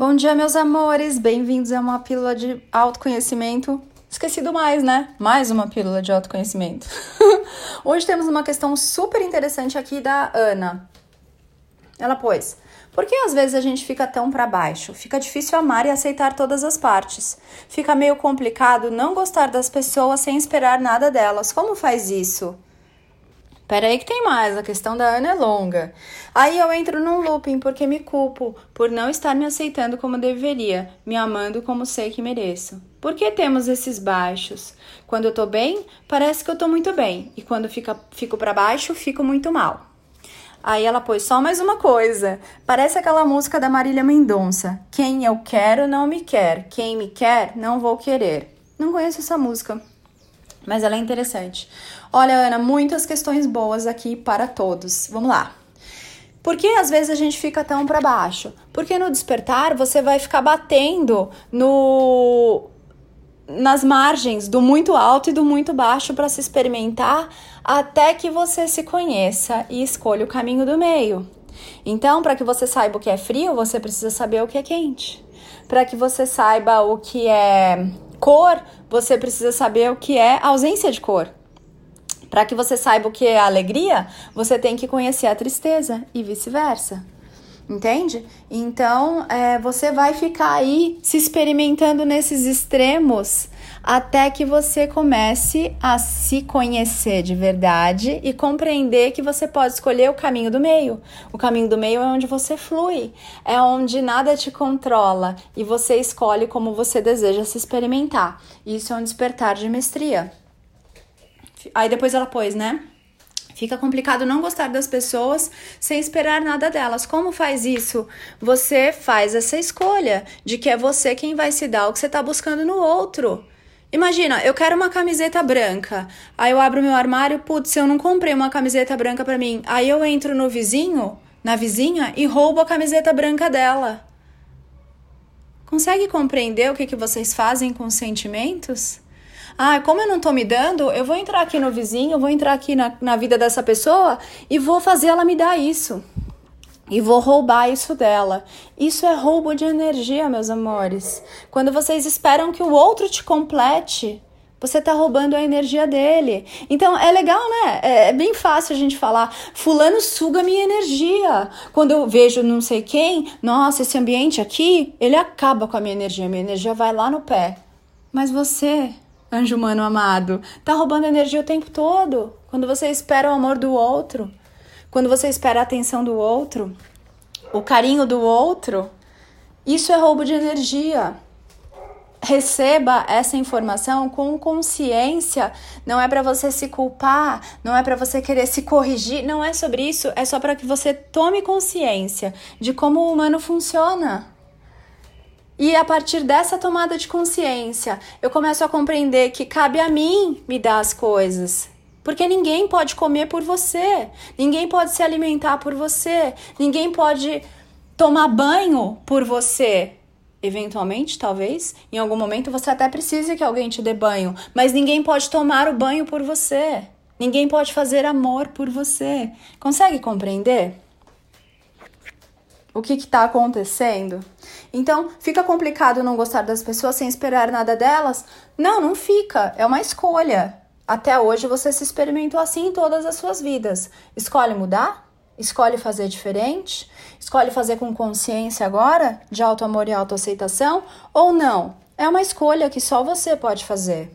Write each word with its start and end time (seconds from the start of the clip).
Bom 0.00 0.16
dia, 0.16 0.34
meus 0.34 0.56
amores! 0.56 1.18
Bem-vindos 1.18 1.70
a 1.72 1.78
uma 1.78 1.98
pílula 1.98 2.34
de 2.34 2.58
autoconhecimento. 2.72 3.82
Esqueci 4.08 4.40
do 4.40 4.50
mais, 4.50 4.82
né? 4.82 5.14
Mais 5.18 5.50
uma 5.50 5.68
pílula 5.68 6.00
de 6.00 6.10
autoconhecimento. 6.10 6.86
Hoje 7.84 8.06
temos 8.06 8.26
uma 8.26 8.42
questão 8.42 8.74
super 8.76 9.20
interessante 9.20 9.76
aqui 9.76 10.00
da 10.00 10.30
Ana. 10.32 10.88
Ela 11.98 12.16
pôs: 12.16 12.56
Por 12.92 13.04
que 13.04 13.14
às 13.14 13.34
vezes 13.34 13.54
a 13.54 13.60
gente 13.60 13.84
fica 13.84 14.06
tão 14.06 14.30
para 14.30 14.46
baixo? 14.46 14.94
Fica 14.94 15.20
difícil 15.20 15.58
amar 15.58 15.84
e 15.84 15.90
aceitar 15.90 16.34
todas 16.34 16.64
as 16.64 16.78
partes. 16.78 17.36
Fica 17.68 17.94
meio 17.94 18.16
complicado 18.16 18.90
não 18.90 19.12
gostar 19.12 19.50
das 19.50 19.68
pessoas 19.68 20.20
sem 20.20 20.34
esperar 20.34 20.80
nada 20.80 21.10
delas. 21.10 21.52
Como 21.52 21.76
faz 21.76 22.10
isso? 22.10 22.56
Peraí 23.70 24.00
que 24.00 24.04
tem 24.04 24.24
mais, 24.24 24.58
a 24.58 24.64
questão 24.64 24.96
da 24.96 25.16
Ana 25.16 25.28
é 25.28 25.34
longa. 25.34 25.94
Aí 26.34 26.58
eu 26.58 26.72
entro 26.72 26.98
num 26.98 27.20
looping 27.20 27.60
porque 27.60 27.86
me 27.86 28.00
culpo 28.00 28.56
por 28.74 28.90
não 28.90 29.08
estar 29.08 29.32
me 29.32 29.44
aceitando 29.44 29.96
como 29.96 30.18
deveria, 30.18 30.90
me 31.06 31.14
amando 31.14 31.62
como 31.62 31.86
sei 31.86 32.10
que 32.10 32.20
mereço. 32.20 32.82
Por 33.00 33.14
que 33.14 33.30
temos 33.30 33.68
esses 33.68 34.00
baixos? 34.00 34.74
Quando 35.06 35.26
eu 35.26 35.32
tô 35.32 35.46
bem, 35.46 35.86
parece 36.08 36.44
que 36.44 36.50
eu 36.50 36.58
tô 36.58 36.66
muito 36.66 36.92
bem, 36.92 37.30
e 37.36 37.42
quando 37.42 37.68
fica, 37.68 37.96
fico 38.10 38.36
para 38.36 38.52
baixo, 38.52 38.92
fico 38.92 39.22
muito 39.22 39.52
mal. 39.52 39.86
Aí 40.64 40.84
ela 40.84 41.00
pôs 41.00 41.22
só 41.22 41.40
mais 41.40 41.60
uma 41.60 41.76
coisa. 41.76 42.40
Parece 42.66 42.98
aquela 42.98 43.24
música 43.24 43.60
da 43.60 43.70
Marília 43.70 44.02
Mendonça. 44.02 44.80
Quem 44.90 45.24
eu 45.24 45.42
quero 45.44 45.86
não 45.86 46.08
me 46.08 46.22
quer, 46.22 46.66
quem 46.70 46.96
me 46.96 47.06
quer 47.06 47.56
não 47.56 47.78
vou 47.78 47.96
querer. 47.96 48.52
Não 48.76 48.90
conheço 48.90 49.20
essa 49.20 49.38
música 49.38 49.80
mas 50.66 50.82
ela 50.82 50.96
é 50.96 50.98
interessante. 50.98 51.68
Olha, 52.12 52.34
Ana, 52.34 52.58
muitas 52.58 53.06
questões 53.06 53.46
boas 53.46 53.86
aqui 53.86 54.16
para 54.16 54.46
todos. 54.46 55.08
Vamos 55.10 55.28
lá. 55.28 55.54
Por 56.42 56.56
que 56.56 56.66
às 56.66 56.88
vezes 56.88 57.10
a 57.10 57.14
gente 57.14 57.38
fica 57.38 57.62
tão 57.62 57.84
para 57.84 58.00
baixo? 58.00 58.52
Porque 58.72 58.98
no 58.98 59.10
despertar 59.10 59.76
você 59.76 60.00
vai 60.00 60.18
ficar 60.18 60.40
batendo 60.40 61.30
no 61.52 62.70
nas 63.46 63.82
margens 63.82 64.46
do 64.46 64.60
muito 64.60 64.94
alto 64.94 65.30
e 65.30 65.32
do 65.32 65.44
muito 65.44 65.72
baixo 65.72 66.14
para 66.14 66.28
se 66.28 66.40
experimentar 66.40 67.28
até 67.64 68.14
que 68.14 68.30
você 68.30 68.68
se 68.68 68.84
conheça 68.84 69.66
e 69.68 69.82
escolha 69.82 70.24
o 70.24 70.28
caminho 70.28 70.64
do 70.64 70.78
meio. 70.78 71.28
Então, 71.84 72.22
para 72.22 72.36
que 72.36 72.44
você 72.44 72.64
saiba 72.66 72.96
o 72.96 73.00
que 73.00 73.10
é 73.10 73.16
frio, 73.16 73.54
você 73.54 73.80
precisa 73.80 74.10
saber 74.10 74.40
o 74.42 74.46
que 74.46 74.56
é 74.56 74.62
quente. 74.62 75.24
Para 75.66 75.84
que 75.84 75.96
você 75.96 76.26
saiba 76.26 76.80
o 76.80 76.98
que 76.98 77.26
é 77.26 77.90
cor, 78.20 78.62
você 78.88 79.18
precisa 79.18 79.50
saber 79.50 79.90
o 79.90 79.96
que 79.96 80.16
é 80.16 80.38
ausência 80.42 80.92
de 80.92 81.00
cor. 81.00 81.28
Para 82.28 82.44
que 82.44 82.54
você 82.54 82.76
saiba 82.76 83.08
o 83.08 83.12
que 83.12 83.26
é 83.26 83.40
alegria, 83.40 84.06
você 84.32 84.58
tem 84.58 84.76
que 84.76 84.86
conhecer 84.86 85.26
a 85.26 85.34
tristeza 85.34 86.04
e 86.14 86.22
vice-versa. 86.22 87.04
Entende? 87.68 88.24
Então, 88.50 89.26
é, 89.28 89.58
você 89.58 89.90
vai 89.90 90.12
ficar 90.12 90.52
aí 90.52 90.98
se 91.02 91.16
experimentando 91.16 92.04
nesses 92.04 92.44
extremos 92.44 93.48
até 93.82 94.30
que 94.30 94.44
você 94.44 94.86
comece 94.86 95.76
a 95.82 95.98
se 95.98 96.42
conhecer 96.42 97.22
de 97.22 97.34
verdade 97.34 98.20
e 98.22 98.32
compreender 98.32 99.12
que 99.12 99.22
você 99.22 99.48
pode 99.48 99.74
escolher 99.74 100.10
o 100.10 100.14
caminho 100.14 100.50
do 100.50 100.60
meio. 100.60 101.00
O 101.32 101.38
caminho 101.38 101.68
do 101.68 101.78
meio 101.78 102.00
é 102.00 102.06
onde 102.06 102.26
você 102.26 102.56
flui, 102.56 103.12
é 103.44 103.60
onde 103.60 104.02
nada 104.02 104.36
te 104.36 104.50
controla 104.50 105.36
e 105.56 105.64
você 105.64 105.96
escolhe 105.96 106.46
como 106.46 106.74
você 106.74 107.00
deseja 107.00 107.44
se 107.44 107.58
experimentar. 107.58 108.42
Isso 108.64 108.92
é 108.92 108.96
um 108.96 109.04
despertar 109.04 109.54
de 109.54 109.68
mestria. 109.68 110.32
Aí 111.74 111.88
depois 111.88 112.14
ela 112.14 112.26
pôs, 112.26 112.54
né? 112.54 112.80
Fica 113.54 113.76
complicado 113.76 114.24
não 114.24 114.40
gostar 114.40 114.68
das 114.68 114.86
pessoas 114.86 115.50
sem 115.78 116.00
esperar 116.00 116.40
nada 116.40 116.70
delas. 116.70 117.04
Como 117.04 117.30
faz 117.30 117.66
isso? 117.66 118.08
Você 118.40 118.90
faz 118.90 119.34
essa 119.34 119.58
escolha 119.58 120.24
de 120.42 120.56
que 120.56 120.70
é 120.70 120.78
você 120.78 121.14
quem 121.14 121.34
vai 121.34 121.52
se 121.52 121.68
dar 121.68 121.88
o 121.88 121.92
que 121.92 121.98
você 121.98 122.06
está 122.06 122.22
buscando 122.22 122.64
no 122.64 122.76
outro. 122.76 123.44
Imagina, 123.92 124.40
eu 124.44 124.54
quero 124.54 124.76
uma 124.76 124.88
camiseta 124.88 125.42
branca. 125.42 126.06
Aí 126.38 126.52
eu 126.52 126.60
abro 126.60 126.80
meu 126.80 126.94
armário, 126.94 127.40
putz, 127.40 127.74
eu 127.74 127.88
não 127.88 127.98
comprei 127.98 128.32
uma 128.32 128.48
camiseta 128.48 128.96
branca 128.96 129.24
para 129.24 129.36
mim. 129.36 129.62
Aí 129.66 129.88
eu 129.88 130.04
entro 130.04 130.32
no 130.32 130.48
vizinho, 130.48 131.18
na 131.42 131.56
vizinha 131.56 132.12
e 132.16 132.24
roubo 132.24 132.60
a 132.60 132.64
camiseta 132.64 133.12
branca 133.12 133.50
dela. 133.50 134.06
Consegue 135.66 136.06
compreender 136.06 136.70
o 136.70 136.74
que, 136.74 136.86
que 136.86 136.94
vocês 136.94 137.34
fazem 137.34 137.72
com 137.72 137.84
os 137.84 137.94
sentimentos? 137.94 139.00
Ah, 139.58 139.80
como 139.80 140.00
eu 140.00 140.08
não 140.08 140.20
tô 140.20 140.30
me 140.30 140.44
dando, 140.44 140.90
eu 140.92 141.04
vou 141.04 141.16
entrar 141.16 141.40
aqui 141.40 141.58
no 141.58 141.72
vizinho, 141.72 142.12
eu 142.12 142.20
vou 142.20 142.28
entrar 142.28 142.52
aqui 142.52 142.76
na, 142.76 142.92
na 143.00 143.16
vida 143.16 143.36
dessa 143.36 143.62
pessoa 143.62 144.18
e 144.48 144.58
vou 144.58 144.80
fazer 144.80 145.08
ela 145.08 145.24
me 145.24 145.34
dar 145.34 145.58
isso 145.58 146.02
e 146.90 147.00
vou 147.00 147.20
roubar 147.20 147.70
isso 147.70 147.94
dela. 147.94 148.44
Isso 148.78 149.06
é 149.06 149.14
roubo 149.14 149.54
de 149.54 149.64
energia, 149.64 150.28
meus 150.28 150.50
amores. 150.50 151.22
Quando 151.50 151.72
vocês 151.72 152.04
esperam 152.04 152.52
que 152.52 152.62
o 152.62 152.72
outro 152.72 153.08
te 153.08 153.22
complete, 153.22 154.20
você 154.60 154.78
está 154.78 154.92
roubando 154.92 155.34
a 155.34 155.42
energia 155.42 155.86
dele. 155.86 156.44
Então 156.68 156.96
é 156.98 157.10
legal, 157.10 157.40
né? 157.48 157.80
É, 157.82 158.08
é, 158.08 158.12
bem 158.12 158.34
fácil 158.34 158.76
a 158.76 158.78
gente 158.78 158.98
falar: 158.98 159.34
Fulano 159.54 160.00
suga 160.00 160.42
minha 160.42 160.64
energia. 160.64 161.48
Quando 161.72 161.92
eu 161.92 162.06
vejo 162.06 162.42
não 162.42 162.60
sei 162.60 162.82
quem, 162.82 163.32
nossa, 163.42 163.82
esse 163.82 163.96
ambiente 163.96 164.40
aqui, 164.40 164.94
ele 165.00 165.16
acaba 165.16 165.66
com 165.66 165.76
a 165.76 165.80
minha 165.80 165.94
energia. 165.94 166.28
Minha 166.28 166.42
energia 166.42 166.74
vai 166.74 166.92
lá 166.92 167.10
no 167.10 167.22
pé. 167.22 167.56
Mas 168.12 168.30
você, 168.30 168.90
anjo 169.32 169.56
humano 169.56 169.82
amado, 169.82 170.42
tá 170.64 170.74
roubando 170.74 171.06
energia 171.06 171.40
o 171.40 171.44
tempo 171.44 171.70
todo. 171.70 172.34
Quando 172.50 172.66
você 172.66 172.88
espera 172.90 173.30
o 173.30 173.34
amor 173.34 173.56
do 173.56 173.72
outro. 173.72 174.30
Quando 174.90 175.08
você 175.08 175.28
espera 175.28 175.60
a 175.60 175.62
atenção 175.62 176.02
do 176.02 176.14
outro, 176.14 176.76
o 177.52 177.62
carinho 177.62 178.04
do 178.04 178.20
outro, 178.20 178.90
isso 179.64 179.92
é 179.92 179.96
roubo 179.96 180.24
de 180.24 180.34
energia. 180.34 181.14
Receba 182.20 183.06
essa 183.08 183.36
informação 183.36 184.08
com 184.08 184.36
consciência. 184.36 185.52
Não 185.86 186.00
é 186.00 186.08
para 186.08 186.22
você 186.22 186.50
se 186.50 186.66
culpar, 186.66 187.40
não 187.62 187.76
é 187.76 187.84
para 187.84 187.94
você 187.94 188.20
querer 188.20 188.46
se 188.46 188.62
corrigir, 188.62 189.24
não 189.24 189.44
é 189.44 189.52
sobre 189.52 189.88
isso, 189.88 190.12
é 190.16 190.24
só 190.24 190.40
para 190.40 190.56
que 190.56 190.66
você 190.66 190.92
tome 190.92 191.40
consciência 191.40 192.34
de 192.60 192.74
como 192.74 192.98
o 192.98 193.12
humano 193.12 193.38
funciona. 193.38 194.26
E 195.56 195.76
a 195.76 195.84
partir 195.84 196.24
dessa 196.24 196.58
tomada 196.58 196.98
de 196.98 197.06
consciência, 197.06 198.00
eu 198.20 198.28
começo 198.28 198.64
a 198.64 198.68
compreender 198.68 199.30
que 199.30 199.46
cabe 199.46 199.78
a 199.78 199.88
mim 199.88 200.42
me 200.48 200.58
dar 200.58 200.80
as 200.80 200.92
coisas. 200.92 201.69
Porque 202.02 202.26
ninguém 202.26 202.66
pode 202.66 202.96
comer 202.96 203.26
por 203.26 203.42
você, 203.42 204.08
ninguém 204.38 204.66
pode 204.68 204.92
se 204.92 205.02
alimentar 205.02 205.58
por 205.58 205.74
você, 205.74 206.34
ninguém 206.58 206.90
pode 206.92 207.42
tomar 207.96 208.28
banho 208.28 208.98
por 209.04 209.24
você. 209.24 209.92
Eventualmente, 210.42 211.18
talvez, 211.18 211.74
em 211.92 211.98
algum 211.98 212.16
momento 212.16 212.50
você 212.50 212.70
até 212.70 212.88
precise 212.88 213.36
que 213.36 213.44
alguém 213.44 213.68
te 213.68 213.82
dê 213.82 213.92
banho, 213.92 214.34
mas 214.54 214.72
ninguém 214.72 215.02
pode 215.02 215.28
tomar 215.28 215.68
o 215.68 215.74
banho 215.74 216.06
por 216.06 216.22
você. 216.22 216.84
Ninguém 217.18 217.46
pode 217.46 217.74
fazer 217.74 218.06
amor 218.06 218.48
por 218.48 218.70
você. 218.70 219.30
Consegue 219.58 219.98
compreender? 219.98 220.74
O 222.72 222.80
que 222.80 222.94
está 222.94 223.24
acontecendo? 223.24 224.20
Então, 224.72 225.10
fica 225.20 225.44
complicado 225.44 226.02
não 226.02 226.16
gostar 226.16 226.42
das 226.42 226.62
pessoas 226.62 226.96
sem 226.96 227.08
esperar 227.08 227.52
nada 227.52 227.76
delas? 227.76 228.24
Não, 228.56 228.80
não 228.80 228.94
fica. 228.94 229.52
É 229.58 229.66
uma 229.66 229.82
escolha. 229.82 230.59
Até 230.90 231.20
hoje 231.20 231.46
você 231.46 231.70
se 231.70 231.84
experimentou 231.84 232.40
assim 232.40 232.66
em 232.66 232.72
todas 232.72 233.06
as 233.06 233.14
suas 233.14 233.40
vidas. 233.40 233.88
Escolhe 234.16 234.54
mudar? 234.54 235.08
Escolhe 235.38 235.78
fazer 235.78 236.08
diferente? 236.08 236.90
Escolhe 237.16 237.52
fazer 237.52 237.76
com 237.76 237.94
consciência 237.94 238.66
agora, 238.66 239.20
de 239.30 239.40
auto 239.40 239.64
amor 239.64 239.86
e 239.86 239.92
autoaceitação? 239.92 240.82
Ou 241.14 241.32
não? 241.32 241.76
É 241.96 242.08
uma 242.08 242.20
escolha 242.20 242.68
que 242.68 242.80
só 242.80 243.04
você 243.04 243.36
pode 243.36 243.64
fazer. 243.64 244.12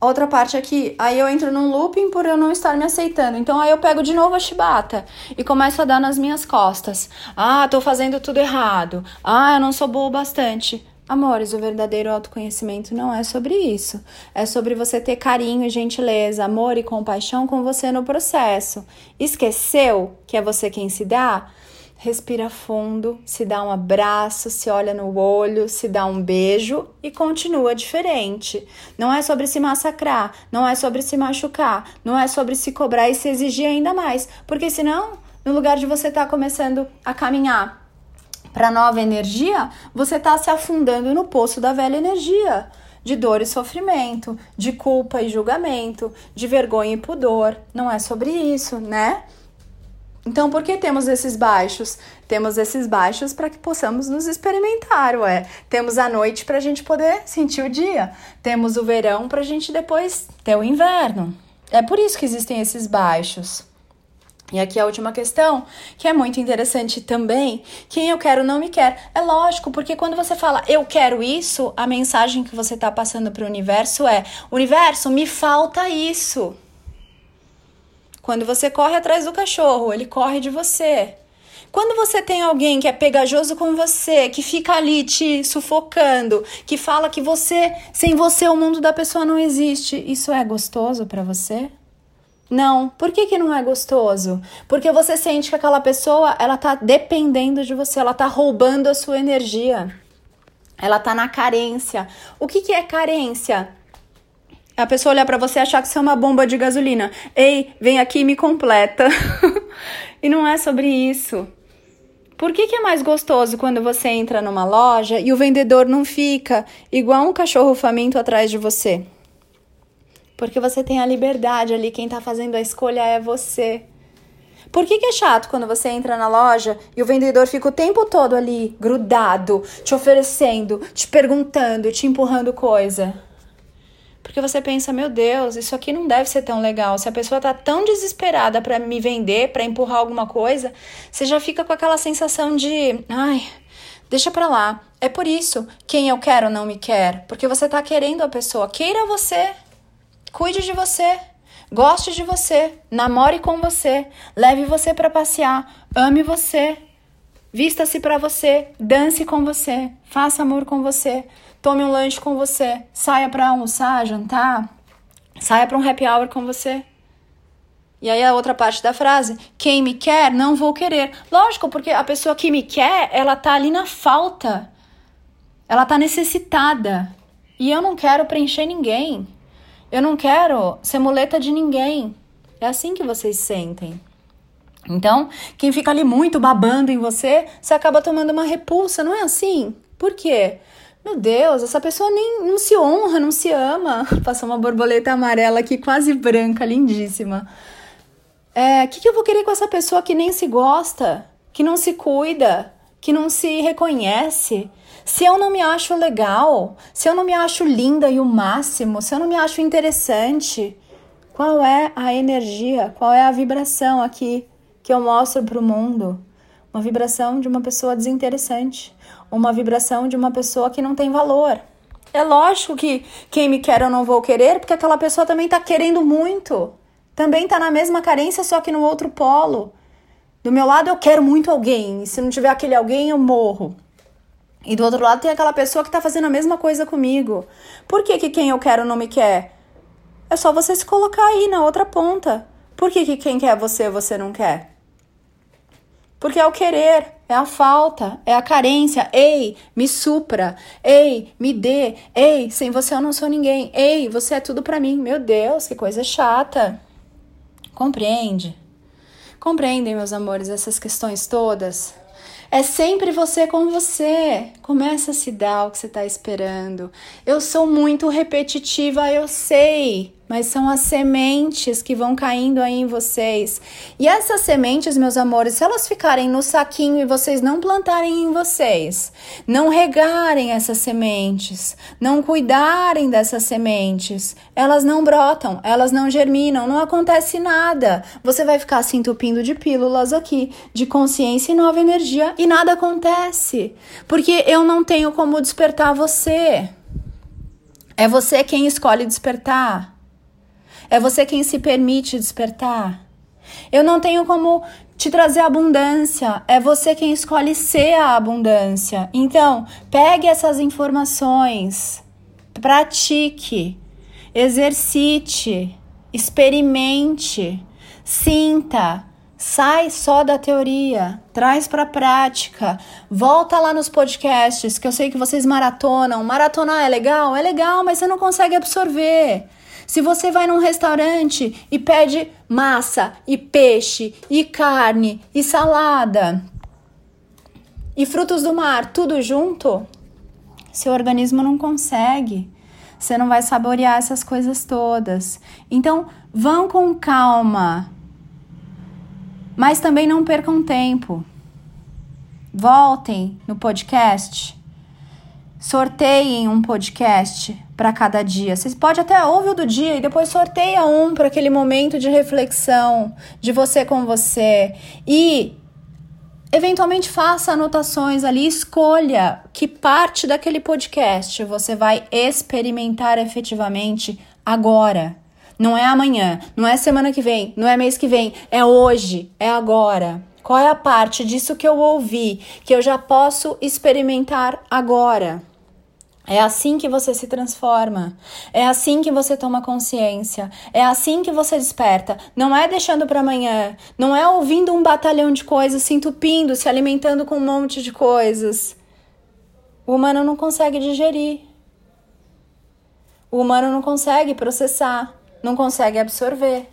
Outra 0.00 0.26
parte 0.26 0.56
aqui, 0.56 0.96
aí 0.98 1.16
eu 1.16 1.28
entro 1.28 1.52
num 1.52 1.70
looping 1.70 2.10
por 2.10 2.26
eu 2.26 2.36
não 2.36 2.50
estar 2.50 2.76
me 2.76 2.84
aceitando. 2.84 3.38
Então 3.38 3.60
aí 3.60 3.70
eu 3.70 3.78
pego 3.78 4.02
de 4.02 4.12
novo 4.12 4.34
a 4.34 4.40
chibata 4.40 5.04
e 5.36 5.44
começo 5.44 5.80
a 5.80 5.84
dar 5.84 6.00
nas 6.00 6.18
minhas 6.18 6.44
costas. 6.44 7.08
Ah, 7.36 7.68
tô 7.68 7.80
fazendo 7.80 8.18
tudo 8.18 8.38
errado. 8.38 9.04
Ah, 9.22 9.54
eu 9.54 9.60
não 9.60 9.70
sou 9.70 9.86
boa 9.86 10.08
o 10.08 10.10
bastante. 10.10 10.84
Amores, 11.08 11.54
o 11.54 11.58
verdadeiro 11.58 12.10
autoconhecimento 12.10 12.94
não 12.94 13.14
é 13.14 13.22
sobre 13.22 13.54
isso. 13.54 14.04
É 14.34 14.44
sobre 14.44 14.74
você 14.74 15.00
ter 15.00 15.16
carinho 15.16 15.64
e 15.64 15.70
gentileza, 15.70 16.44
amor 16.44 16.76
e 16.76 16.82
compaixão 16.82 17.46
com 17.46 17.62
você 17.62 17.90
no 17.90 18.04
processo. 18.04 18.84
Esqueceu 19.18 20.18
que 20.26 20.36
é 20.36 20.42
você 20.42 20.68
quem 20.68 20.90
se 20.90 21.06
dá? 21.06 21.48
Respira 21.96 22.50
fundo, 22.50 23.18
se 23.24 23.46
dá 23.46 23.64
um 23.64 23.70
abraço, 23.70 24.50
se 24.50 24.68
olha 24.68 24.92
no 24.92 25.18
olho, 25.18 25.66
se 25.66 25.88
dá 25.88 26.04
um 26.04 26.22
beijo 26.22 26.86
e 27.02 27.10
continua 27.10 27.74
diferente. 27.74 28.68
Não 28.98 29.10
é 29.10 29.22
sobre 29.22 29.46
se 29.46 29.58
massacrar, 29.58 30.32
não 30.52 30.68
é 30.68 30.74
sobre 30.74 31.00
se 31.00 31.16
machucar, 31.16 31.90
não 32.04 32.18
é 32.18 32.28
sobre 32.28 32.54
se 32.54 32.70
cobrar 32.70 33.08
e 33.08 33.14
se 33.14 33.30
exigir 33.30 33.66
ainda 33.66 33.94
mais, 33.94 34.28
porque 34.46 34.68
senão, 34.68 35.14
no 35.42 35.54
lugar 35.54 35.78
de 35.78 35.86
você 35.86 36.08
estar 36.08 36.24
tá 36.24 36.30
começando 36.30 36.86
a 37.02 37.14
caminhar 37.14 37.87
para 38.52 38.70
nova 38.70 39.00
energia, 39.00 39.70
você 39.94 40.16
está 40.16 40.36
se 40.38 40.50
afundando 40.50 41.14
no 41.14 41.24
poço 41.24 41.60
da 41.60 41.72
velha 41.72 41.96
energia, 41.96 42.68
de 43.04 43.16
dor 43.16 43.40
e 43.40 43.46
sofrimento, 43.46 44.38
de 44.56 44.72
culpa 44.72 45.22
e 45.22 45.28
julgamento, 45.28 46.12
de 46.34 46.46
vergonha 46.46 46.94
e 46.94 46.96
pudor. 46.96 47.56
Não 47.72 47.90
é 47.90 47.98
sobre 47.98 48.30
isso, 48.30 48.78
né? 48.78 49.22
Então, 50.26 50.50
por 50.50 50.62
que 50.62 50.76
temos 50.76 51.08
esses 51.08 51.36
baixos? 51.36 51.98
Temos 52.26 52.58
esses 52.58 52.86
baixos 52.86 53.32
para 53.32 53.48
que 53.48 53.56
possamos 53.56 54.10
nos 54.10 54.26
experimentar, 54.26 55.16
ué. 55.16 55.46
Temos 55.70 55.96
a 55.96 56.06
noite 56.08 56.44
para 56.44 56.58
a 56.58 56.60
gente 56.60 56.82
poder 56.82 57.22
sentir 57.24 57.62
o 57.62 57.70
dia. 57.70 58.12
Temos 58.42 58.76
o 58.76 58.84
verão 58.84 59.26
para 59.26 59.40
a 59.40 59.44
gente 59.44 59.72
depois 59.72 60.28
ter 60.44 60.54
o 60.54 60.62
inverno. 60.62 61.34
É 61.70 61.80
por 61.82 61.98
isso 61.98 62.18
que 62.18 62.26
existem 62.26 62.60
esses 62.60 62.86
baixos. 62.86 63.67
E 64.50 64.58
aqui 64.58 64.80
a 64.80 64.86
última 64.86 65.12
questão, 65.12 65.66
que 65.98 66.08
é 66.08 66.12
muito 66.12 66.40
interessante 66.40 67.02
também, 67.02 67.62
quem 67.88 68.08
eu 68.08 68.16
quero 68.16 68.42
não 68.42 68.58
me 68.58 68.70
quer. 68.70 69.10
É 69.14 69.20
lógico, 69.20 69.70
porque 69.70 69.94
quando 69.94 70.16
você 70.16 70.34
fala 70.34 70.62
eu 70.66 70.84
quero 70.86 71.22
isso, 71.22 71.72
a 71.76 71.86
mensagem 71.86 72.42
que 72.42 72.56
você 72.56 72.74
está 72.74 72.90
passando 72.90 73.30
para 73.30 73.44
o 73.44 73.46
universo 73.46 74.06
é: 74.06 74.24
universo, 74.50 75.10
me 75.10 75.26
falta 75.26 75.88
isso. 75.88 76.56
Quando 78.22 78.44
você 78.44 78.70
corre 78.70 78.94
atrás 78.94 79.24
do 79.26 79.32
cachorro, 79.32 79.92
ele 79.92 80.06
corre 80.06 80.40
de 80.40 80.50
você. 80.50 81.14
Quando 81.70 81.94
você 81.94 82.22
tem 82.22 82.40
alguém 82.40 82.80
que 82.80 82.88
é 82.88 82.92
pegajoso 82.92 83.54
com 83.54 83.76
você, 83.76 84.30
que 84.30 84.42
fica 84.42 84.72
ali 84.72 85.04
te 85.04 85.44
sufocando, 85.44 86.42
que 86.66 86.78
fala 86.78 87.10
que 87.10 87.20
você, 87.20 87.72
sem 87.92 88.14
você 88.14 88.48
o 88.48 88.56
mundo 88.56 88.80
da 88.80 88.92
pessoa 88.92 89.24
não 89.24 89.38
existe, 89.38 89.96
isso 90.10 90.32
é 90.32 90.42
gostoso 90.44 91.04
para 91.04 91.22
você? 91.22 91.70
Não. 92.50 92.88
Por 92.88 93.12
que, 93.12 93.26
que 93.26 93.38
não 93.38 93.54
é 93.54 93.62
gostoso? 93.62 94.40
Porque 94.66 94.90
você 94.90 95.16
sente 95.16 95.50
que 95.50 95.56
aquela 95.56 95.80
pessoa, 95.80 96.36
ela 96.38 96.56
tá 96.56 96.74
dependendo 96.74 97.64
de 97.64 97.74
você, 97.74 98.00
ela 98.00 98.14
tá 98.14 98.26
roubando 98.26 98.86
a 98.86 98.94
sua 98.94 99.18
energia. 99.18 99.94
Ela 100.76 100.98
tá 100.98 101.14
na 101.14 101.28
carência. 101.28 102.08
O 102.38 102.46
que, 102.46 102.60
que 102.60 102.72
é 102.72 102.82
carência? 102.82 103.68
a 104.76 104.86
pessoa 104.86 105.12
olhar 105.12 105.26
para 105.26 105.36
você 105.36 105.58
e 105.58 105.62
achar 105.62 105.82
que 105.82 105.88
você 105.88 105.98
é 105.98 106.00
uma 106.00 106.14
bomba 106.14 106.46
de 106.46 106.56
gasolina. 106.56 107.10
Ei, 107.34 107.74
vem 107.80 107.98
aqui 107.98 108.20
e 108.20 108.24
me 108.24 108.36
completa. 108.36 109.08
e 110.22 110.28
não 110.28 110.46
é 110.46 110.56
sobre 110.56 110.86
isso. 110.86 111.48
Por 112.36 112.52
que, 112.52 112.68
que 112.68 112.76
é 112.76 112.80
mais 112.80 113.02
gostoso 113.02 113.58
quando 113.58 113.82
você 113.82 114.06
entra 114.08 114.40
numa 114.40 114.64
loja 114.64 115.18
e 115.18 115.32
o 115.32 115.36
vendedor 115.36 115.86
não 115.86 116.04
fica 116.04 116.64
igual 116.92 117.28
um 117.28 117.32
cachorro 117.32 117.74
faminto 117.74 118.16
atrás 118.16 118.48
de 118.52 118.56
você? 118.56 119.04
Porque 120.38 120.60
você 120.60 120.84
tem 120.84 121.00
a 121.00 121.04
liberdade 121.04 121.74
ali, 121.74 121.90
quem 121.90 122.08
tá 122.08 122.20
fazendo 122.20 122.54
a 122.54 122.60
escolha 122.60 123.02
é 123.02 123.18
você. 123.18 123.82
Por 124.70 124.86
que, 124.86 124.96
que 124.96 125.06
é 125.06 125.12
chato 125.12 125.48
quando 125.48 125.66
você 125.66 125.88
entra 125.88 126.16
na 126.16 126.28
loja 126.28 126.78
e 126.96 127.02
o 127.02 127.06
vendedor 127.06 127.44
fica 127.48 127.68
o 127.68 127.72
tempo 127.72 128.04
todo 128.04 128.36
ali, 128.36 128.76
grudado, 128.78 129.64
te 129.82 129.96
oferecendo, 129.96 130.78
te 130.94 131.08
perguntando, 131.08 131.90
te 131.90 132.06
empurrando 132.06 132.52
coisa? 132.52 133.20
Porque 134.22 134.40
você 134.40 134.62
pensa, 134.62 134.92
meu 134.92 135.08
Deus, 135.08 135.56
isso 135.56 135.74
aqui 135.74 135.92
não 135.92 136.06
deve 136.06 136.28
ser 136.30 136.42
tão 136.42 136.60
legal. 136.60 136.96
Se 136.98 137.08
a 137.08 137.12
pessoa 137.12 137.40
tá 137.40 137.52
tão 137.52 137.84
desesperada 137.84 138.62
para 138.62 138.78
me 138.78 139.00
vender, 139.00 139.48
para 139.48 139.64
empurrar 139.64 139.98
alguma 139.98 140.28
coisa, 140.28 140.72
você 141.10 141.26
já 141.26 141.40
fica 141.40 141.64
com 141.64 141.72
aquela 141.72 141.98
sensação 141.98 142.54
de, 142.54 143.04
ai, 143.08 143.42
deixa 144.08 144.30
pra 144.30 144.46
lá. 144.46 144.82
É 145.00 145.08
por 145.08 145.26
isso, 145.26 145.66
quem 145.84 146.08
eu 146.08 146.18
quero 146.18 146.48
não 146.48 146.64
me 146.64 146.76
quer, 146.76 147.24
porque 147.26 147.48
você 147.48 147.68
tá 147.68 147.82
querendo 147.82 148.22
a 148.22 148.28
pessoa. 148.28 148.68
Queira 148.68 149.04
você. 149.06 149.48
Cuide 150.32 150.62
de 150.62 150.72
você. 150.72 151.18
Goste 151.70 152.14
de 152.14 152.22
você, 152.22 152.78
namore 152.90 153.40
com 153.40 153.58
você, 153.58 154.06
leve 154.34 154.64
você 154.64 154.94
para 154.94 155.10
passear, 155.10 155.86
ame 155.94 156.22
você, 156.22 156.78
vista-se 157.52 158.00
para 158.00 158.16
você, 158.16 158.68
dance 158.80 159.22
com 159.26 159.44
você, 159.44 159.92
faça 160.06 160.40
amor 160.40 160.64
com 160.64 160.82
você 160.82 161.26
tome 161.60 161.82
um 161.82 161.90
lanche 161.90 162.20
com 162.20 162.36
você, 162.36 162.82
saia 162.92 163.28
para 163.28 163.48
almoçar, 163.48 164.06
jantar, 164.06 164.68
saia 165.40 165.66
para 165.66 165.76
um 165.76 165.88
happy 165.88 166.06
hour 166.06 166.28
com 166.28 166.44
você. 166.44 166.84
E 168.00 168.08
aí 168.08 168.22
a 168.22 168.32
outra 168.32 168.54
parte 168.54 168.82
da 168.82 168.94
frase, 168.94 169.36
quem 169.56 169.82
me 169.82 169.94
quer, 169.94 170.30
não 170.30 170.54
vou 170.54 170.72
querer. 170.72 171.10
Lógico, 171.32 171.68
porque 171.68 171.90
a 171.90 172.04
pessoa 172.04 172.34
que 172.34 172.50
me 172.50 172.62
quer, 172.62 173.10
ela 173.12 173.34
tá 173.34 173.54
ali 173.54 173.70
na 173.70 173.86
falta. 173.86 174.70
Ela 175.68 175.84
tá 175.84 175.98
necessitada. 175.98 177.12
E 177.58 177.72
eu 177.72 177.82
não 177.82 177.96
quero 177.96 178.24
preencher 178.24 178.66
ninguém. 178.66 179.26
Eu 179.90 180.02
não 180.02 180.16
quero 180.16 180.78
ser 180.82 180.98
muleta 180.98 181.40
de 181.40 181.50
ninguém. 181.50 182.14
É 182.60 182.66
assim 182.66 182.94
que 182.94 183.02
vocês 183.02 183.38
sentem. 183.38 184.00
Então, 184.88 185.28
quem 185.56 185.70
fica 185.72 185.90
ali 185.90 186.04
muito 186.04 186.40
babando 186.40 186.90
em 186.90 186.98
você, 186.98 187.46
você 187.60 187.74
acaba 187.74 188.02
tomando 188.02 188.30
uma 188.30 188.44
repulsa, 188.44 189.04
não 189.04 189.14
é 189.14 189.22
assim? 189.22 189.74
Por 189.98 190.14
quê? 190.14 190.58
Meu 191.04 191.16
Deus, 191.16 191.62
essa 191.62 191.80
pessoa 191.80 192.10
nem 192.10 192.44
não 192.44 192.58
se 192.58 192.76
honra, 192.76 193.20
não 193.20 193.30
se 193.30 193.50
ama. 193.50 194.06
Passou 194.24 194.48
uma 194.48 194.58
borboleta 194.58 195.12
amarela 195.12 195.60
aqui, 195.60 195.78
quase 195.78 196.12
branca, 196.14 196.64
lindíssima. 196.64 197.48
É, 198.54 198.84
o 198.84 198.88
que, 198.88 199.00
que 199.00 199.08
eu 199.08 199.14
vou 199.14 199.22
querer 199.22 199.44
com 199.44 199.50
essa 199.50 199.68
pessoa 199.68 200.02
que 200.02 200.14
nem 200.14 200.32
se 200.32 200.46
gosta, 200.46 201.24
que 201.52 201.62
não 201.62 201.76
se 201.76 201.94
cuida, 201.94 202.72
que 203.00 203.12
não 203.12 203.28
se 203.30 203.60
reconhece? 203.60 204.70
Se 205.04 205.24
eu 205.24 205.38
não 205.38 205.50
me 205.50 205.60
acho 205.60 205.94
legal, 205.96 206.76
se 206.92 207.08
eu 207.08 207.14
não 207.14 207.24
me 207.24 207.32
acho 207.32 207.64
linda 207.64 208.10
e 208.10 208.20
o 208.20 208.24
máximo, 208.24 209.00
se 209.00 209.14
eu 209.14 209.18
não 209.18 209.26
me 209.26 209.36
acho 209.36 209.60
interessante, 209.60 210.76
qual 211.32 211.64
é 211.64 211.92
a 211.94 212.12
energia, 212.12 212.94
qual 212.98 213.12
é 213.12 213.22
a 213.22 213.30
vibração 213.30 214.02
aqui 214.02 214.46
que 214.82 214.92
eu 214.92 215.00
mostro 215.00 215.42
para 215.44 215.58
o 215.58 215.62
mundo? 215.62 216.18
Uma 216.74 216.82
vibração 216.82 217.40
de 217.40 217.48
uma 217.48 217.60
pessoa 217.60 217.96
desinteressante, 217.96 218.94
uma 219.30 219.52
vibração 219.52 220.08
de 220.08 220.16
uma 220.16 220.30
pessoa 220.30 220.68
que 220.68 220.82
não 220.82 220.94
tem 220.94 221.10
valor. 221.10 221.60
É 222.12 222.22
lógico 222.22 222.74
que 222.74 223.04
quem 223.30 223.48
me 223.48 223.60
quer 223.60 223.82
eu 223.82 223.90
não 223.90 224.04
vou 224.04 224.20
querer, 224.20 224.58
porque 224.58 224.72
aquela 224.72 224.98
pessoa 224.98 225.26
também 225.26 225.44
está 225.44 225.60
querendo 225.60 226.04
muito. 226.04 226.72
Também 227.14 227.44
está 227.44 227.58
na 227.58 227.70
mesma 227.70 228.00
carência, 228.00 228.42
só 228.44 228.60
que 228.60 228.72
no 228.72 228.80
outro 228.82 229.08
polo. 229.08 229.72
Do 230.42 230.52
meu 230.52 230.66
lado 230.66 230.88
eu 230.88 230.96
quero 230.96 231.22
muito 231.22 231.50
alguém, 231.50 232.02
e 232.02 232.06
se 232.06 232.20
não 232.20 232.30
tiver 232.30 232.48
aquele 232.48 232.74
alguém 232.74 233.10
eu 233.10 233.18
morro. 233.18 233.76
E 234.64 234.76
do 234.76 234.84
outro 234.84 235.02
lado 235.02 235.20
tem 235.20 235.30
aquela 235.30 235.52
pessoa 235.52 235.82
que 235.82 235.88
está 235.88 236.00
fazendo 236.00 236.26
a 236.26 236.30
mesma 236.30 236.58
coisa 236.58 236.84
comigo. 236.84 237.46
Por 237.86 238.02
que, 238.02 238.18
que 238.18 238.30
quem 238.30 238.50
eu 238.50 238.58
quero 238.58 238.84
não 238.84 238.96
me 238.96 239.08
quer? 239.08 239.56
É 240.30 240.36
só 240.36 240.52
você 240.52 240.76
se 240.76 240.84
colocar 240.84 241.24
aí 241.24 241.48
na 241.48 241.64
outra 241.64 241.84
ponta. 241.84 242.46
Por 242.76 242.90
que, 242.90 243.04
que 243.04 243.16
quem 243.16 243.38
quer 243.38 243.56
você, 243.56 243.88
você 243.88 244.18
não 244.18 244.32
quer? 244.32 244.74
Porque 246.20 246.38
é 246.38 246.46
o 246.46 246.52
querer, 246.52 247.14
é 247.28 247.34
a 247.34 247.46
falta, 247.46 248.20
é 248.26 248.34
a 248.34 248.42
carência. 248.42 249.08
Ei, 249.12 249.56
me 249.74 249.86
supra. 249.86 250.56
Ei, 250.82 251.32
me 251.38 251.52
dê. 251.52 251.94
Ei, 252.14 252.50
sem 252.50 252.70
você 252.70 252.94
eu 252.94 253.00
não 253.00 253.12
sou 253.12 253.28
ninguém. 253.28 253.70
Ei, 253.72 254.08
você 254.08 254.34
é 254.34 254.40
tudo 254.40 254.62
para 254.62 254.80
mim. 254.80 254.96
Meu 254.96 255.20
Deus, 255.20 255.68
que 255.68 255.74
coisa 255.74 256.02
chata. 256.02 256.80
Compreende? 257.74 258.56
Compreendem, 259.40 259.94
meus 259.94 260.12
amores, 260.12 260.48
essas 260.48 260.78
questões 260.78 261.26
todas? 261.26 261.94
É 262.50 262.62
sempre 262.62 263.12
você 263.12 263.46
com 263.46 263.70
você. 263.70 264.52
Começa 264.62 265.12
a 265.12 265.14
se 265.14 265.30
dar 265.30 265.66
o 265.66 265.70
que 265.70 265.78
você 265.78 265.86
está 265.86 266.04
esperando. 266.04 266.90
Eu 267.24 267.40
sou 267.40 267.66
muito 267.66 268.08
repetitiva, 268.08 269.12
eu 269.12 269.28
sei 269.28 270.17
mas 270.28 270.46
são 270.46 270.68
as 270.68 270.80
sementes 270.80 271.80
que 271.80 271.94
vão 271.94 272.14
caindo 272.14 272.60
aí 272.60 272.74
em 272.74 272.86
vocês. 272.86 273.60
E 273.98 274.06
essas 274.06 274.42
sementes, 274.42 274.96
meus 274.96 275.16
amores, 275.16 275.54
se 275.54 275.64
elas 275.64 275.88
ficarem 275.88 276.28
no 276.28 276.42
saquinho 276.42 277.00
e 277.00 277.06
vocês 277.06 277.40
não 277.40 277.60
plantarem 277.60 278.24
em 278.24 278.32
vocês, 278.32 279.12
não 279.46 279.68
regarem 279.68 280.52
essas 280.52 280.78
sementes, 280.78 281.76
não 282.00 282.22
cuidarem 282.22 283.08
dessas 283.08 283.44
sementes, 283.44 284.36
elas 284.54 284.84
não 284.84 285.02
brotam, 285.02 285.60
elas 285.62 285.90
não 285.90 286.10
germinam, 286.10 286.66
não 286.66 286.78
acontece 286.78 287.38
nada. 287.38 288.04
Você 288.22 288.44
vai 288.44 288.58
ficar 288.58 288.82
se 288.82 288.96
entupindo 288.96 289.42
de 289.42 289.54
pílulas 289.54 290.12
aqui, 290.12 290.52
de 290.74 290.84
consciência 290.86 291.52
e 291.52 291.54
nova 291.54 291.80
energia, 291.80 292.34
e 292.36 292.46
nada 292.46 292.72
acontece. 292.72 293.74
Porque 294.06 294.44
eu 294.46 294.62
não 294.62 294.84
tenho 294.84 295.12
como 295.12 295.40
despertar 295.40 295.94
você. 295.94 296.68
É 297.96 298.06
você 298.06 298.44
quem 298.44 298.66
escolhe 298.66 299.04
despertar. 299.06 299.97
É 300.90 300.98
você 300.98 301.26
quem 301.26 301.42
se 301.42 301.58
permite 301.58 302.16
despertar. 302.16 303.06
Eu 303.70 303.82
não 303.84 304.00
tenho 304.00 304.24
como 304.24 304.62
te 304.96 305.10
trazer 305.10 305.40
abundância. 305.40 306.42
É 306.48 306.58
você 306.58 306.94
quem 306.94 307.12
escolhe 307.12 307.54
ser 307.54 307.94
a 307.94 308.16
abundância. 308.16 309.08
Então, 309.12 309.66
pegue 309.90 310.26
essas 310.26 310.58
informações, 310.58 312.02
pratique, 312.60 313.78
exercite, 314.34 315.78
experimente, 316.12 317.64
sinta. 318.04 319.04
Sai 319.40 319.88
só 319.88 320.24
da 320.24 320.36
teoria, 320.36 321.22
traz 321.32 321.68
para 321.68 321.86
prática. 321.86 322.76
Volta 323.08 323.60
lá 323.60 323.72
nos 323.72 323.88
podcasts, 323.88 324.80
que 324.80 324.88
eu 324.88 324.90
sei 324.90 325.12
que 325.12 325.16
vocês 325.16 325.46
maratonam. 325.46 326.24
Maratonar 326.24 326.84
é 326.84 326.88
legal? 326.88 327.36
É 327.36 327.42
legal, 327.42 327.84
mas 327.84 327.98
você 327.98 328.08
não 328.08 328.18
consegue 328.18 328.56
absorver. 328.56 329.48
Se 329.88 330.02
você 330.02 330.30
vai 330.30 330.46
num 330.46 330.58
restaurante 330.58 331.66
e 331.70 331.78
pede 331.78 332.30
massa 332.46 333.14
e 333.26 333.38
peixe 333.38 334.14
e 334.28 334.44
carne 334.44 335.22
e 335.34 335.42
salada 335.42 336.44
e 337.96 338.04
frutos 338.04 338.42
do 338.42 338.52
mar, 338.52 338.92
tudo 338.92 339.22
junto, 339.22 339.86
seu 340.70 340.92
organismo 340.92 341.42
não 341.42 341.56
consegue. 341.56 342.52
Você 342.98 343.16
não 343.16 343.28
vai 343.28 343.40
saborear 343.40 343.96
essas 343.96 344.22
coisas 344.22 344.62
todas. 344.66 345.40
Então, 345.70 346.06
vão 346.32 346.68
com 346.68 346.94
calma. 346.94 347.90
Mas 349.56 349.80
também 349.80 350.06
não 350.06 350.22
percam 350.22 350.62
tempo. 350.62 351.24
Voltem 352.52 353.40
no 353.48 353.56
podcast. 353.56 354.54
Sorteiem 355.58 356.46
um 356.46 356.60
podcast 356.60 357.56
para 357.78 357.92
cada 357.92 358.24
dia. 358.24 358.56
Vocês 358.56 358.74
podem 358.74 359.02
até 359.02 359.24
ouvir 359.24 359.50
o 359.50 359.54
do 359.54 359.64
dia 359.64 359.94
e 359.94 360.00
depois 360.00 360.28
sorteia 360.28 360.84
um 360.84 361.14
para 361.14 361.28
aquele 361.28 361.48
momento 361.48 361.96
de 361.96 362.10
reflexão 362.10 363.14
de 363.40 363.52
você 363.52 363.84
com 363.84 364.04
você. 364.04 364.74
E 365.06 365.56
eventualmente 366.50 367.08
faça 367.08 367.52
anotações 367.52 368.24
ali, 368.24 368.48
escolha 368.48 369.42
que 369.52 369.68
parte 369.68 370.26
daquele 370.26 370.58
podcast 370.58 371.44
você 371.44 371.76
vai 371.76 372.02
experimentar 372.10 373.16
efetivamente 373.16 374.18
agora. 374.44 375.16
Não 375.56 375.78
é 375.78 375.84
amanhã, 375.84 376.40
não 376.56 376.66
é 376.66 376.76
semana 376.76 377.12
que 377.12 377.22
vem, 377.22 377.54
não 377.56 377.68
é 377.68 377.76
mês 377.76 377.96
que 377.96 378.08
vem, 378.08 378.34
é 378.50 378.64
hoje, 378.64 379.30
é 379.38 379.48
agora. 379.48 380.20
Qual 380.42 380.58
é 380.58 380.68
a 380.68 380.74
parte 380.74 381.24
disso 381.24 381.54
que 381.54 381.68
eu 381.68 381.78
ouvi 381.78 382.40
que 382.64 382.74
eu 382.74 382.82
já 382.82 382.98
posso 382.98 383.56
experimentar 383.60 384.64
agora? 384.68 385.42
É 386.28 386.40
assim 386.40 386.78
que 386.78 386.88
você 386.88 387.14
se 387.14 387.26
transforma. 387.26 388.16
É 388.52 388.66
assim 388.66 389.00
que 389.00 389.10
você 389.10 389.36
toma 389.36 389.62
consciência. 389.62 390.50
É 390.72 390.84
assim 390.84 391.22
que 391.22 391.32
você 391.32 391.56
desperta. 391.56 392.18
Não 392.36 392.54
é 392.54 392.68
deixando 392.68 393.06
para 393.06 393.20
amanhã. 393.20 393.76
Não 393.96 394.14
é 394.14 394.28
ouvindo 394.28 394.72
um 394.72 394.82
batalhão 394.82 395.32
de 395.32 395.44
coisas, 395.44 395.82
se 395.82 395.94
entupindo, 395.94 396.54
se 396.54 396.68
alimentando 396.68 397.24
com 397.24 397.36
um 397.36 397.44
monte 397.44 397.82
de 397.82 397.92
coisas. 397.92 398.76
O 399.86 399.94
humano 399.94 400.22
não 400.22 400.36
consegue 400.36 400.78
digerir. 400.78 401.40
O 403.30 403.40
humano 403.40 403.70
não 403.70 403.82
consegue 403.82 404.34
processar 404.34 405.18
não 405.42 405.56
consegue 405.56 405.98
absorver. 405.98 406.68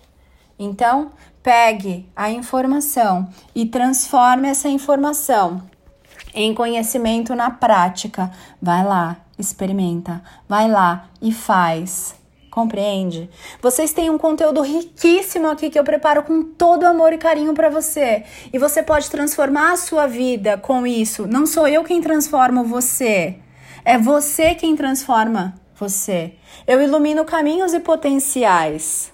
Então, 0.57 1.11
pegue 1.43 2.09
a 2.15 2.29
informação 2.31 3.29
e 3.53 3.65
transforme 3.65 4.47
essa 4.47 4.69
informação 4.69 5.63
em 6.35 6.53
conhecimento 6.53 7.33
na 7.33 7.49
prática. 7.49 8.29
Vai 8.61 8.83
lá, 8.83 9.17
experimenta, 9.39 10.21
vai 10.47 10.69
lá 10.69 11.09
e 11.21 11.31
faz. 11.31 12.13
Compreende? 12.51 13.29
Vocês 13.61 13.91
têm 13.91 14.09
um 14.09 14.17
conteúdo 14.17 14.61
riquíssimo 14.61 15.49
aqui 15.49 15.69
que 15.69 15.77
eu 15.77 15.83
preparo 15.83 16.23
com 16.23 16.41
todo 16.41 16.85
amor 16.85 17.11
e 17.11 17.17
carinho 17.17 17.53
para 17.53 17.69
você. 17.69 18.23
E 18.53 18.57
você 18.57 18.81
pode 18.81 19.09
transformar 19.09 19.73
a 19.73 19.77
sua 19.77 20.07
vida 20.07 20.57
com 20.57 20.87
isso. 20.87 21.27
Não 21.27 21.45
sou 21.45 21.67
eu 21.67 21.83
quem 21.83 21.99
transforma 21.99 22.63
você. 22.63 23.39
É 23.83 23.97
você 23.97 24.55
quem 24.55 24.73
transforma 24.75 25.53
você. 25.75 26.35
Eu 26.65 26.81
ilumino 26.81 27.25
caminhos 27.25 27.73
e 27.73 27.79
potenciais. 27.81 29.11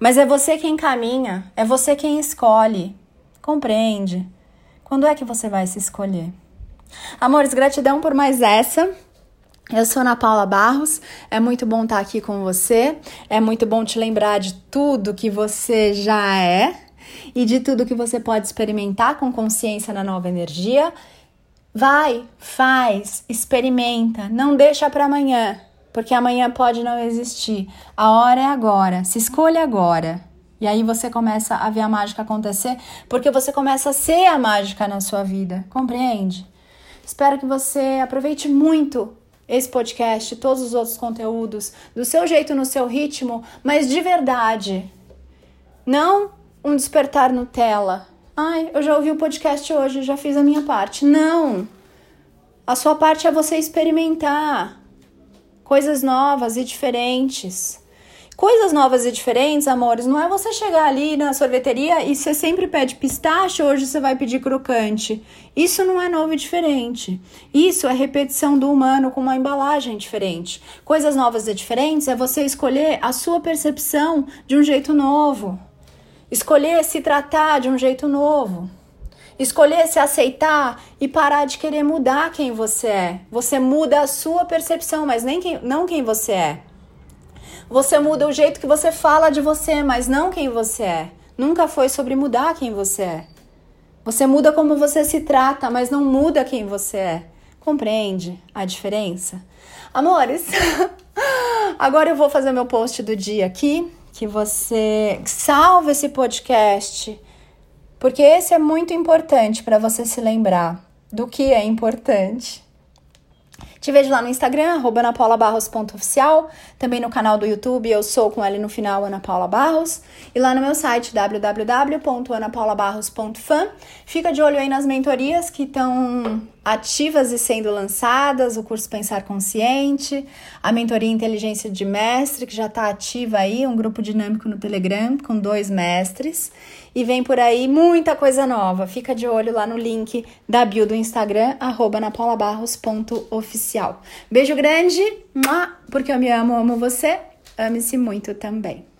Mas 0.00 0.16
é 0.16 0.24
você 0.24 0.56
quem 0.56 0.74
caminha, 0.74 1.52
é 1.54 1.64
você 1.64 1.94
quem 1.94 2.18
escolhe. 2.18 2.96
Compreende? 3.42 4.26
Quando 4.82 5.06
é 5.06 5.14
que 5.14 5.24
você 5.24 5.48
vai 5.48 5.66
se 5.66 5.78
escolher? 5.78 6.32
Amores, 7.20 7.54
gratidão 7.54 8.00
por 8.00 8.14
mais 8.14 8.40
essa. 8.40 8.90
Eu 9.72 9.86
sou 9.86 10.00
Ana 10.02 10.16
Paula 10.16 10.44
Barros, 10.44 11.00
é 11.30 11.40
muito 11.40 11.64
bom 11.64 11.84
estar 11.84 11.98
aqui 11.98 12.20
com 12.20 12.42
você, 12.42 12.98
é 13.30 13.40
muito 13.40 13.64
bom 13.64 13.84
te 13.84 13.98
lembrar 13.98 14.38
de 14.38 14.54
tudo 14.54 15.14
que 15.14 15.30
você 15.30 15.94
já 15.94 16.36
é 16.38 16.74
e 17.34 17.44
de 17.44 17.60
tudo 17.60 17.86
que 17.86 17.94
você 17.94 18.20
pode 18.20 18.46
experimentar 18.46 19.18
com 19.18 19.32
consciência 19.32 19.94
na 19.94 20.04
nova 20.04 20.28
energia. 20.28 20.92
Vai, 21.74 22.24
faz, 22.38 23.24
experimenta, 23.28 24.28
não 24.28 24.56
deixa 24.56 24.90
para 24.90 25.06
amanhã 25.06 25.58
porque 25.92 26.14
amanhã 26.14 26.50
pode 26.50 26.82
não 26.82 26.98
existir. 26.98 27.68
A 27.96 28.10
hora 28.10 28.40
é 28.40 28.46
agora, 28.46 29.04
se 29.04 29.18
escolha 29.18 29.62
agora. 29.62 30.20
E 30.60 30.66
aí 30.66 30.82
você 30.82 31.10
começa 31.10 31.56
a 31.56 31.68
ver 31.70 31.80
a 31.80 31.88
mágica 31.88 32.22
acontecer, 32.22 32.76
porque 33.08 33.30
você 33.30 33.52
começa 33.52 33.90
a 33.90 33.92
ser 33.92 34.26
a 34.26 34.38
mágica 34.38 34.86
na 34.86 35.00
sua 35.00 35.22
vida, 35.22 35.64
compreende? 35.68 36.46
Espero 37.04 37.38
que 37.38 37.46
você 37.46 38.00
aproveite 38.02 38.48
muito 38.48 39.16
esse 39.48 39.68
podcast, 39.68 40.36
todos 40.36 40.62
os 40.62 40.72
outros 40.72 40.96
conteúdos, 40.96 41.72
do 41.94 42.04
seu 42.04 42.26
jeito, 42.26 42.54
no 42.54 42.64
seu 42.64 42.86
ritmo, 42.86 43.42
mas 43.62 43.88
de 43.88 44.00
verdade. 44.00 44.90
Não 45.84 46.30
um 46.64 46.76
despertar 46.76 47.32
Nutella. 47.32 48.06
Ai, 48.36 48.70
eu 48.72 48.82
já 48.82 48.96
ouvi 48.96 49.10
o 49.10 49.16
podcast 49.16 49.70
hoje, 49.72 50.02
já 50.02 50.16
fiz 50.16 50.36
a 50.36 50.42
minha 50.42 50.62
parte. 50.62 51.04
Não! 51.04 51.68
A 52.66 52.76
sua 52.76 52.94
parte 52.94 53.26
é 53.26 53.32
você 53.32 53.56
experimentar 53.56 54.80
coisas 55.64 56.02
novas 56.02 56.56
e 56.56 56.64
diferentes. 56.64 57.81
Coisas 58.42 58.72
novas 58.72 59.06
e 59.06 59.12
diferentes, 59.12 59.68
amores, 59.68 60.04
não 60.04 60.20
é 60.20 60.28
você 60.28 60.52
chegar 60.52 60.86
ali 60.86 61.16
na 61.16 61.32
sorveteria 61.32 62.02
e 62.04 62.16
você 62.16 62.34
sempre 62.34 62.66
pede 62.66 62.96
pistache, 62.96 63.62
hoje 63.62 63.86
você 63.86 64.00
vai 64.00 64.16
pedir 64.16 64.40
crocante. 64.40 65.24
Isso 65.54 65.84
não 65.84 66.02
é 66.02 66.08
novo 66.08 66.32
e 66.32 66.36
diferente. 66.36 67.20
Isso 67.54 67.86
é 67.86 67.92
repetição 67.92 68.58
do 68.58 68.68
humano 68.68 69.12
com 69.12 69.20
uma 69.20 69.36
embalagem 69.36 69.96
diferente. 69.96 70.60
Coisas 70.84 71.14
novas 71.14 71.46
e 71.46 71.54
diferentes 71.54 72.08
é 72.08 72.16
você 72.16 72.42
escolher 72.42 72.98
a 73.00 73.12
sua 73.12 73.38
percepção 73.38 74.26
de 74.44 74.56
um 74.56 74.62
jeito 74.64 74.92
novo. 74.92 75.56
Escolher 76.28 76.82
se 76.82 77.00
tratar 77.00 77.60
de 77.60 77.68
um 77.68 77.78
jeito 77.78 78.08
novo. 78.08 78.68
Escolher 79.38 79.86
se 79.86 80.00
aceitar 80.00 80.82
e 81.00 81.06
parar 81.06 81.44
de 81.44 81.58
querer 81.58 81.84
mudar 81.84 82.32
quem 82.32 82.50
você 82.50 82.88
é. 82.88 83.20
Você 83.30 83.60
muda 83.60 84.00
a 84.00 84.08
sua 84.08 84.44
percepção, 84.44 85.06
mas 85.06 85.22
nem 85.22 85.38
quem, 85.38 85.60
não 85.62 85.86
quem 85.86 86.02
você 86.02 86.32
é. 86.32 86.71
Você 87.72 87.98
muda 87.98 88.28
o 88.28 88.32
jeito 88.32 88.60
que 88.60 88.66
você 88.66 88.92
fala 88.92 89.30
de 89.30 89.40
você, 89.40 89.82
mas 89.82 90.06
não 90.06 90.28
quem 90.28 90.50
você 90.50 90.82
é. 90.82 91.10
Nunca 91.38 91.66
foi 91.66 91.88
sobre 91.88 92.14
mudar 92.14 92.54
quem 92.54 92.70
você 92.70 93.00
é. 93.00 93.26
Você 94.04 94.26
muda 94.26 94.52
como 94.52 94.76
você 94.76 95.02
se 95.06 95.20
trata, 95.20 95.70
mas 95.70 95.88
não 95.88 96.04
muda 96.04 96.44
quem 96.44 96.66
você 96.66 96.98
é. 96.98 97.22
Compreende 97.58 98.38
a 98.54 98.66
diferença? 98.66 99.42
Amores, 99.94 100.48
agora 101.78 102.10
eu 102.10 102.14
vou 102.14 102.28
fazer 102.28 102.52
meu 102.52 102.66
post 102.66 103.02
do 103.02 103.16
dia 103.16 103.46
aqui. 103.46 103.90
Que 104.12 104.26
você 104.26 105.22
salve 105.24 105.92
esse 105.92 106.10
podcast 106.10 107.18
porque 107.98 108.20
esse 108.20 108.52
é 108.52 108.58
muito 108.58 108.92
importante 108.92 109.62
para 109.62 109.78
você 109.78 110.04
se 110.04 110.20
lembrar 110.20 110.84
do 111.10 111.26
que 111.26 111.44
é 111.44 111.64
importante. 111.64 112.62
Te 113.82 113.90
vejo 113.90 114.10
lá 114.10 114.22
no 114.22 114.28
Instagram, 114.28 114.80
anapaulabarros.oficial, 114.96 116.48
também 116.78 117.00
no 117.00 117.10
canal 117.10 117.36
do 117.36 117.44
YouTube, 117.44 117.90
eu 117.90 118.00
sou 118.00 118.30
com 118.30 118.44
L 118.44 118.56
no 118.60 118.68
final, 118.68 119.04
Ana 119.04 119.18
Paula 119.18 119.48
Barros, 119.48 120.02
e 120.32 120.38
lá 120.38 120.54
no 120.54 120.60
meu 120.60 120.72
site, 120.72 121.12
www.anapaulabarros.fan. 121.12 123.66
Fica 124.06 124.32
de 124.32 124.40
olho 124.40 124.56
aí 124.56 124.68
nas 124.68 124.86
mentorias 124.86 125.50
que 125.50 125.64
estão 125.64 126.42
ativas 126.64 127.32
e 127.32 127.38
sendo 127.38 127.72
lançadas, 127.72 128.56
o 128.56 128.62
curso 128.62 128.88
Pensar 128.88 129.24
Consciente, 129.24 130.24
a 130.62 130.70
mentoria 130.70 131.10
Inteligência 131.10 131.68
de 131.68 131.84
Mestre, 131.84 132.46
que 132.46 132.54
já 132.54 132.66
está 132.66 132.88
ativa 132.88 133.38
aí, 133.38 133.66
um 133.66 133.74
grupo 133.74 134.00
dinâmico 134.00 134.48
no 134.48 134.58
Telegram 134.58 135.18
com 135.18 135.36
dois 135.36 135.68
mestres. 135.68 136.52
E 136.94 137.04
vem 137.04 137.24
por 137.24 137.40
aí 137.40 137.66
muita 137.66 138.14
coisa 138.14 138.46
nova. 138.46 138.86
Fica 138.86 139.14
de 139.14 139.26
olho 139.26 139.54
lá 139.54 139.66
no 139.66 139.78
link 139.78 140.26
da 140.46 140.62
bio 140.62 140.86
do 140.86 140.94
Instagram, 140.94 141.56
arroba. 141.58 141.98
Beijo 144.30 144.54
grande, 144.54 145.02
porque 145.90 146.12
eu 146.12 146.18
me 146.18 146.30
amo, 146.30 146.54
amo 146.54 146.76
você. 146.76 147.18
Ame-se 147.56 147.96
muito 147.96 148.34
também. 148.34 148.91